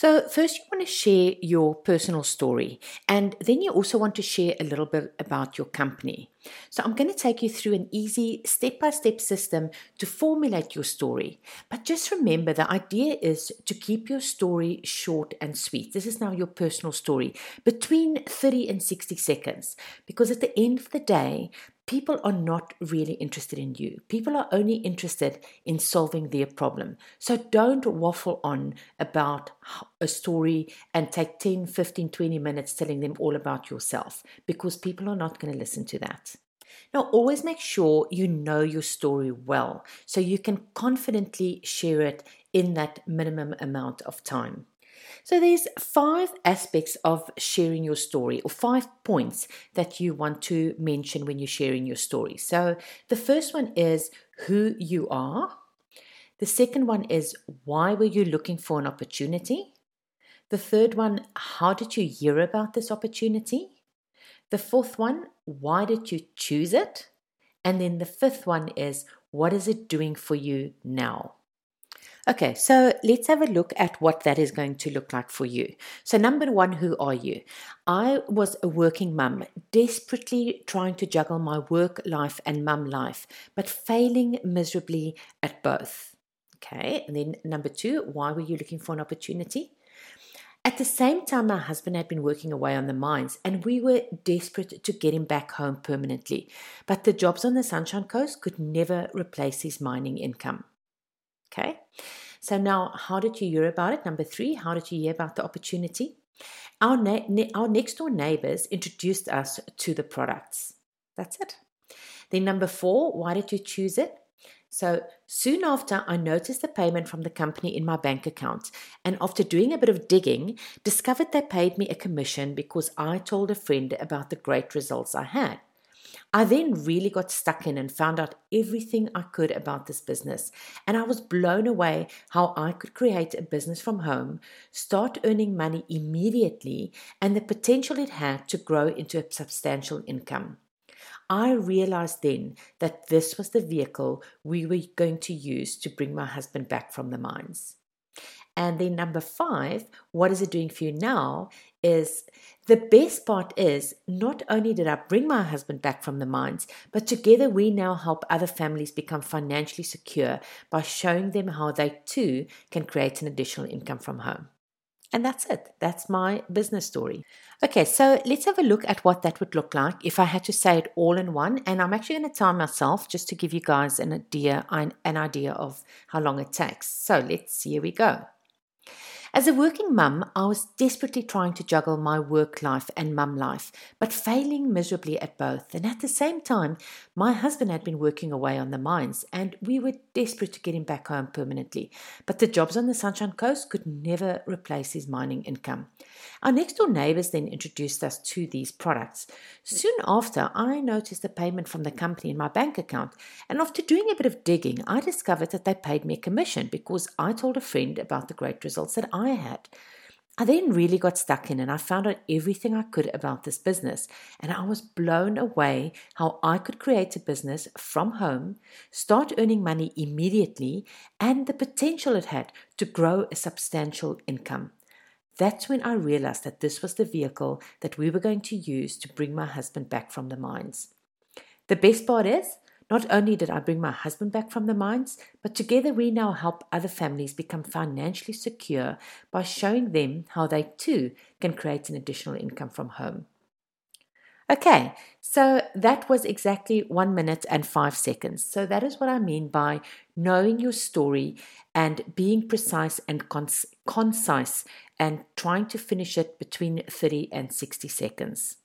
So, 0.00 0.28
first, 0.28 0.58
you 0.58 0.64
want 0.70 0.86
to 0.86 0.92
share 1.04 1.32
your 1.42 1.74
personal 1.74 2.22
story, 2.22 2.78
and 3.08 3.34
then 3.40 3.60
you 3.62 3.72
also 3.72 3.98
want 3.98 4.14
to 4.14 4.22
share 4.22 4.54
a 4.60 4.64
little 4.70 4.86
bit 4.86 5.12
about 5.18 5.58
your 5.58 5.66
company. 5.66 6.30
So, 6.70 6.82
I'm 6.82 6.94
going 6.94 7.10
to 7.10 7.16
take 7.16 7.42
you 7.42 7.50
through 7.50 7.74
an 7.74 7.88
easy 7.90 8.42
step 8.44 8.80
by 8.80 8.90
step 8.90 9.20
system 9.20 9.70
to 9.98 10.06
formulate 10.06 10.74
your 10.74 10.84
story. 10.84 11.40
But 11.68 11.84
just 11.84 12.10
remember 12.10 12.52
the 12.52 12.70
idea 12.70 13.16
is 13.20 13.52
to 13.64 13.74
keep 13.74 14.08
your 14.08 14.20
story 14.20 14.80
short 14.84 15.34
and 15.40 15.56
sweet. 15.56 15.92
This 15.92 16.06
is 16.06 16.20
now 16.20 16.32
your 16.32 16.46
personal 16.46 16.92
story 16.92 17.34
between 17.64 18.22
30 18.24 18.68
and 18.68 18.82
60 18.82 19.16
seconds, 19.16 19.76
because 20.06 20.30
at 20.30 20.40
the 20.40 20.58
end 20.58 20.78
of 20.78 20.90
the 20.90 21.00
day, 21.00 21.50
people 21.88 22.20
are 22.22 22.32
not 22.32 22.74
really 22.80 23.14
interested 23.14 23.58
in 23.58 23.74
you. 23.74 24.00
People 24.08 24.36
are 24.36 24.46
only 24.52 24.74
interested 24.74 25.40
in 25.64 25.78
solving 25.78 26.28
their 26.28 26.46
problem. 26.46 26.98
So 27.18 27.38
don't 27.38 27.86
waffle 27.86 28.40
on 28.44 28.74
about 28.98 29.52
a 30.00 30.06
story 30.06 30.68
and 30.92 31.10
take 31.10 31.38
10, 31.38 31.66
15, 31.66 32.10
20 32.10 32.38
minutes 32.38 32.74
telling 32.74 33.00
them 33.00 33.14
all 33.18 33.34
about 33.34 33.70
yourself 33.70 34.22
because 34.46 34.76
people 34.76 35.08
are 35.08 35.16
not 35.16 35.40
going 35.40 35.52
to 35.52 35.58
listen 35.58 35.86
to 35.86 35.98
that. 36.00 36.36
Now, 36.92 37.02
always 37.12 37.44
make 37.44 37.60
sure 37.60 38.06
you 38.10 38.28
know 38.28 38.60
your 38.60 38.82
story 38.82 39.30
well 39.30 39.84
so 40.06 40.20
you 40.20 40.38
can 40.38 40.60
confidently 40.74 41.60
share 41.64 42.00
it 42.02 42.22
in 42.52 42.74
that 42.74 43.00
minimum 43.06 43.54
amount 43.60 44.02
of 44.02 44.24
time. 44.24 44.66
So 45.24 45.40
there's 45.40 45.68
five 45.78 46.32
aspects 46.44 46.96
of 47.04 47.30
sharing 47.36 47.84
your 47.84 47.96
story 47.96 48.40
or 48.42 48.50
five 48.50 48.88
points 49.04 49.48
that 49.74 50.00
you 50.00 50.14
want 50.14 50.42
to 50.42 50.74
mention 50.78 51.24
when 51.24 51.38
you're 51.38 51.46
sharing 51.48 51.86
your 51.86 51.96
story. 51.96 52.36
So 52.36 52.76
the 53.08 53.16
first 53.16 53.54
one 53.54 53.72
is 53.76 54.10
who 54.46 54.74
you 54.78 55.08
are. 55.08 55.58
The 56.38 56.46
second 56.46 56.86
one 56.86 57.04
is 57.04 57.34
why 57.64 57.94
were 57.94 58.04
you 58.04 58.24
looking 58.24 58.58
for 58.58 58.78
an 58.78 58.86
opportunity? 58.86 59.74
The 60.50 60.58
third 60.58 60.94
one, 60.94 61.26
how 61.36 61.74
did 61.74 61.96
you 61.96 62.08
hear 62.08 62.40
about 62.40 62.72
this 62.72 62.90
opportunity? 62.90 63.77
The 64.50 64.58
fourth 64.58 64.98
one, 64.98 65.26
why 65.44 65.84
did 65.84 66.10
you 66.10 66.20
choose 66.36 66.72
it? 66.72 67.10
And 67.64 67.80
then 67.80 67.98
the 67.98 68.06
fifth 68.06 68.46
one 68.46 68.68
is, 68.76 69.04
what 69.30 69.52
is 69.52 69.68
it 69.68 69.88
doing 69.88 70.14
for 70.14 70.34
you 70.34 70.72
now? 70.82 71.34
Okay, 72.28 72.52
so 72.52 72.92
let's 73.02 73.26
have 73.28 73.40
a 73.40 73.46
look 73.46 73.72
at 73.78 74.00
what 74.02 74.24
that 74.24 74.38
is 74.38 74.50
going 74.50 74.74
to 74.76 74.90
look 74.90 75.14
like 75.14 75.30
for 75.30 75.46
you. 75.46 75.74
So, 76.04 76.18
number 76.18 76.52
one, 76.52 76.72
who 76.72 76.94
are 76.98 77.14
you? 77.14 77.40
I 77.86 78.20
was 78.28 78.54
a 78.62 78.68
working 78.68 79.16
mum, 79.16 79.44
desperately 79.72 80.62
trying 80.66 80.94
to 80.96 81.06
juggle 81.06 81.38
my 81.38 81.60
work 81.70 82.02
life 82.04 82.38
and 82.44 82.66
mum 82.66 82.84
life, 82.84 83.26
but 83.54 83.68
failing 83.68 84.38
miserably 84.44 85.16
at 85.42 85.62
both. 85.62 86.14
Okay, 86.56 87.04
and 87.06 87.16
then 87.16 87.36
number 87.44 87.70
two, 87.70 88.02
why 88.12 88.32
were 88.32 88.42
you 88.42 88.58
looking 88.58 88.78
for 88.78 88.92
an 88.92 89.00
opportunity? 89.00 89.72
At 90.64 90.76
the 90.76 90.84
same 90.84 91.24
time, 91.24 91.46
my 91.46 91.56
husband 91.56 91.96
had 91.96 92.08
been 92.08 92.22
working 92.22 92.52
away 92.52 92.76
on 92.76 92.86
the 92.86 92.92
mines, 92.92 93.38
and 93.44 93.64
we 93.64 93.80
were 93.80 94.02
desperate 94.24 94.84
to 94.84 94.92
get 94.92 95.14
him 95.14 95.24
back 95.24 95.52
home 95.52 95.76
permanently. 95.76 96.50
But 96.86 97.04
the 97.04 97.12
jobs 97.12 97.44
on 97.44 97.54
the 97.54 97.62
Sunshine 97.62 98.04
Coast 98.04 98.40
could 98.40 98.58
never 98.58 99.08
replace 99.14 99.62
his 99.62 99.80
mining 99.80 100.18
income. 100.18 100.64
Okay. 101.50 101.80
So 102.40 102.58
now, 102.58 102.92
how 102.94 103.18
did 103.18 103.40
you 103.40 103.48
hear 103.48 103.66
about 103.66 103.94
it? 103.94 104.04
Number 104.04 104.24
three, 104.24 104.54
how 104.54 104.74
did 104.74 104.92
you 104.92 105.00
hear 105.00 105.12
about 105.12 105.36
the 105.36 105.44
opportunity? 105.44 106.18
Our, 106.80 106.96
na- 106.96 107.24
ne- 107.28 107.50
our 107.54 107.66
next 107.66 107.94
door 107.94 108.10
neighbors 108.10 108.66
introduced 108.66 109.28
us 109.28 109.58
to 109.78 109.94
the 109.94 110.04
products. 110.04 110.74
That's 111.16 111.40
it. 111.40 111.56
Then, 112.30 112.44
number 112.44 112.66
four, 112.66 113.12
why 113.12 113.34
did 113.34 113.50
you 113.50 113.58
choose 113.58 113.98
it? 113.98 114.14
So 114.70 115.02
soon 115.26 115.64
after, 115.64 116.04
I 116.06 116.16
noticed 116.16 116.62
the 116.62 116.68
payment 116.68 117.08
from 117.08 117.22
the 117.22 117.30
company 117.30 117.76
in 117.76 117.84
my 117.84 117.96
bank 117.96 118.26
account, 118.26 118.70
and 119.04 119.16
after 119.20 119.42
doing 119.42 119.72
a 119.72 119.78
bit 119.78 119.88
of 119.88 120.08
digging, 120.08 120.58
discovered 120.84 121.32
they 121.32 121.42
paid 121.42 121.78
me 121.78 121.88
a 121.88 121.94
commission 121.94 122.54
because 122.54 122.90
I 122.96 123.18
told 123.18 123.50
a 123.50 123.54
friend 123.54 123.96
about 123.98 124.30
the 124.30 124.36
great 124.36 124.74
results 124.74 125.14
I 125.14 125.24
had. 125.24 125.60
I 126.32 126.44
then 126.44 126.84
really 126.84 127.10
got 127.10 127.30
stuck 127.30 127.66
in 127.66 127.78
and 127.78 127.90
found 127.90 128.20
out 128.20 128.34
everything 128.52 129.08
I 129.14 129.22
could 129.22 129.50
about 129.50 129.86
this 129.86 130.00
business. 130.00 130.52
And 130.86 130.96
I 130.96 131.02
was 131.02 131.20
blown 131.20 131.66
away 131.66 132.08
how 132.30 132.52
I 132.56 132.72
could 132.72 132.94
create 132.94 133.34
a 133.34 133.42
business 133.42 133.80
from 133.80 134.00
home, 134.00 134.40
start 134.70 135.18
earning 135.24 135.56
money 135.56 135.84
immediately, 135.88 136.92
and 137.20 137.34
the 137.34 137.40
potential 137.40 137.98
it 137.98 138.10
had 138.10 138.46
to 138.48 138.58
grow 138.58 138.88
into 138.88 139.18
a 139.18 139.32
substantial 139.32 140.02
income. 140.06 140.58
I 141.30 141.52
realized 141.52 142.22
then 142.22 142.56
that 142.78 143.08
this 143.08 143.36
was 143.36 143.50
the 143.50 143.60
vehicle 143.60 144.22
we 144.42 144.64
were 144.64 144.78
going 144.96 145.18
to 145.18 145.32
use 145.32 145.76
to 145.78 145.90
bring 145.90 146.14
my 146.14 146.26
husband 146.26 146.68
back 146.68 146.92
from 146.92 147.10
the 147.10 147.18
mines. 147.18 147.76
And 148.56 148.80
then, 148.80 148.96
number 148.96 149.20
five, 149.20 149.84
what 150.10 150.32
is 150.32 150.42
it 150.42 150.50
doing 150.50 150.68
for 150.68 150.82
you 150.82 150.92
now? 150.92 151.48
Is 151.80 152.24
the 152.66 152.76
best 152.76 153.24
part 153.24 153.52
is 153.56 153.94
not 154.08 154.42
only 154.48 154.74
did 154.74 154.88
I 154.88 154.96
bring 154.96 155.28
my 155.28 155.44
husband 155.44 155.80
back 155.80 156.02
from 156.02 156.18
the 156.18 156.26
mines, 156.26 156.66
but 156.90 157.06
together 157.06 157.48
we 157.48 157.70
now 157.70 157.94
help 157.94 158.24
other 158.28 158.48
families 158.48 158.90
become 158.90 159.20
financially 159.20 159.84
secure 159.84 160.40
by 160.70 160.82
showing 160.82 161.30
them 161.30 161.48
how 161.48 161.70
they 161.70 162.00
too 162.04 162.46
can 162.72 162.84
create 162.84 163.22
an 163.22 163.28
additional 163.28 163.70
income 163.70 164.00
from 164.00 164.20
home. 164.20 164.48
And 165.12 165.24
that's 165.24 165.46
it. 165.46 165.70
That's 165.80 166.08
my 166.08 166.42
business 166.52 166.84
story. 166.86 167.24
Okay, 167.64 167.84
so 167.84 168.20
let's 168.26 168.44
have 168.44 168.58
a 168.58 168.62
look 168.62 168.84
at 168.86 169.04
what 169.04 169.22
that 169.22 169.40
would 169.40 169.54
look 169.54 169.74
like 169.74 170.04
if 170.04 170.18
I 170.18 170.24
had 170.24 170.44
to 170.44 170.52
say 170.52 170.78
it 170.78 170.92
all 170.96 171.16
in 171.16 171.32
one. 171.32 171.62
And 171.66 171.80
I'm 171.80 171.94
actually 171.94 172.18
going 172.18 172.30
to 172.30 172.38
time 172.38 172.58
myself 172.58 173.08
just 173.08 173.28
to 173.30 173.34
give 173.34 173.54
you 173.54 173.60
guys 173.60 173.98
an 173.98 174.12
idea, 174.12 174.66
an 174.70 175.16
idea 175.16 175.52
of 175.52 175.82
how 176.08 176.20
long 176.20 176.38
it 176.38 176.52
takes. 176.52 176.88
So 176.88 177.20
let's. 177.20 177.62
Here 177.62 177.80
we 177.80 177.90
go. 177.92 178.26
As 179.34 179.46
a 179.46 179.52
working 179.52 179.94
mum, 179.94 180.24
I 180.34 180.46
was 180.46 180.64
desperately 180.78 181.22
trying 181.22 181.52
to 181.54 181.64
juggle 181.64 181.98
my 181.98 182.18
work 182.18 182.62
life 182.62 182.90
and 182.96 183.14
mum 183.14 183.36
life, 183.36 183.70
but 183.98 184.10
failing 184.10 184.72
miserably 184.72 185.20
at 185.20 185.36
both. 185.36 185.74
And 185.74 185.84
at 185.84 186.00
the 186.00 186.08
same 186.08 186.40
time, 186.40 186.78
my 187.14 187.32
husband 187.32 187.70
had 187.70 187.84
been 187.84 187.98
working 187.98 188.32
away 188.32 188.56
on 188.56 188.70
the 188.70 188.78
mines, 188.78 189.26
and 189.30 189.54
we 189.60 189.78
were 189.78 189.92
desperate 190.14 190.54
to 190.54 190.60
get 190.60 190.74
him 190.74 190.84
back 190.84 191.08
home 191.08 191.26
permanently. 191.26 191.90
But 192.24 192.38
the 192.38 192.46
jobs 192.46 192.76
on 192.76 192.86
the 192.86 192.94
Sunshine 192.94 193.32
Coast 193.32 193.68
could 193.68 193.86
never 193.86 194.42
replace 194.46 194.92
his 194.92 195.06
mining 195.06 195.42
income. 195.42 195.88
Our 196.42 196.52
next 196.52 196.74
door 196.74 196.88
neighbors 196.88 197.30
then 197.30 197.48
introduced 197.48 198.02
us 198.02 198.18
to 198.30 198.46
these 198.46 198.72
products. 198.72 199.26
Soon 199.62 199.94
after, 200.06 200.50
I 200.54 200.80
noticed 200.80 201.24
a 201.24 201.28
payment 201.28 201.68
from 201.68 201.82
the 201.82 201.90
company 201.90 202.30
in 202.30 202.36
my 202.36 202.48
bank 202.48 202.78
account, 202.78 203.12
and 203.48 203.60
after 203.60 203.82
doing 203.82 204.08
a 204.10 204.14
bit 204.14 204.26
of 204.26 204.44
digging, 204.44 204.78
I 204.86 205.00
discovered 205.00 205.50
that 205.50 205.64
they 205.64 205.74
paid 205.74 206.04
me 206.04 206.14
a 206.14 206.18
commission 206.18 206.68
because 206.70 207.08
I 207.18 207.32
told 207.32 207.56
a 207.56 207.60
friend 207.60 207.98
about 207.98 208.28
the 208.28 208.34
great 208.34 208.64
results 208.64 208.94
that 208.94 209.08
I 209.12 209.27
had. 209.34 209.68
I 210.40 210.44
then 210.44 210.70
really 210.70 210.98
got 210.98 211.18
stuck 211.18 211.50
in 211.50 211.58
and 211.58 211.68
I 211.68 211.78
found 211.78 212.06
out 212.06 212.18
everything 212.30 212.72
I 212.72 212.82
could 212.82 213.10
about 213.12 213.42
this 213.42 213.58
business. 213.58 214.06
And 214.38 214.52
I 214.52 214.64
was 214.64 214.80
blown 214.80 215.36
away 215.36 215.92
how 216.14 216.38
I 216.44 216.58
could 216.58 216.78
create 216.78 217.16
a 217.16 217.20
business 217.20 217.66
from 217.76 218.12
home, 218.12 218.56
start 218.92 219.32
earning 219.36 219.64
money 219.64 219.92
immediately, 219.96 220.86
and 221.18 221.48
the 221.48 221.54
potential 221.54 222.14
it 222.14 222.26
had 222.26 222.52
to 222.76 222.84
grow 222.84 223.26
a 223.32 223.34
substantial 223.34 224.20
income. 224.28 224.70
That's 225.38 225.68
when 225.68 225.82
I 225.82 225.94
realized 225.94 226.44
that 226.44 226.60
this 226.60 226.82
was 226.82 226.94
the 226.94 227.04
vehicle 227.04 227.60
that 227.80 227.98
we 227.98 228.08
were 228.08 228.20
going 228.20 228.42
to 228.42 228.56
use 228.56 228.96
to 228.98 229.12
bring 229.12 229.34
my 229.34 229.46
husband 229.46 229.88
back 229.88 230.12
from 230.12 230.28
the 230.28 230.36
mines. 230.36 230.94
The 231.66 231.76
best 231.76 232.06
part 232.06 232.26
is, 232.26 232.46
not 232.90 233.06
only 233.10 233.36
did 233.36 233.50
I 233.50 233.60
bring 233.60 233.80
my 233.80 233.92
husband 233.92 234.32
back 234.32 234.50
from 234.50 234.66
the 234.66 234.74
mines, 234.74 235.18
but 235.42 235.54
together 235.54 235.92
we 235.92 236.10
now 236.10 236.32
help 236.32 236.64
other 236.72 236.88
families 236.88 237.34
become 237.34 237.62
financially 237.62 238.32
secure 238.32 238.98
by 239.30 239.42
showing 239.42 239.92
them 239.92 240.24
how 240.30 240.46
they 240.46 240.72
too 240.76 241.12
can 241.40 241.52
create 241.52 241.88
an 241.88 241.96
additional 241.96 242.34
income 242.34 242.70
from 242.70 242.88
home. 242.90 243.26
Okay, 244.50 244.94
so 245.20 245.60
that 245.74 246.08
was 246.08 246.24
exactly 246.24 246.80
one 246.88 247.14
minute 247.14 247.44
and 247.50 247.66
five 247.66 247.94
seconds. 247.94 248.42
So 248.42 248.64
that 248.64 248.82
is 248.82 248.98
what 248.98 249.10
I 249.10 249.18
mean 249.18 249.48
by 249.48 249.82
knowing 250.16 250.58
your 250.58 250.72
story 250.72 251.36
and 251.74 252.14
being 252.14 252.48
precise 252.48 252.98
and 253.06 253.28
concise 253.28 254.64
and 254.98 255.24
trying 255.36 255.66
to 255.66 255.76
finish 255.76 256.16
it 256.16 256.38
between 256.38 256.82
30 256.88 257.28
and 257.30 257.52
60 257.52 257.88
seconds. 257.88 258.56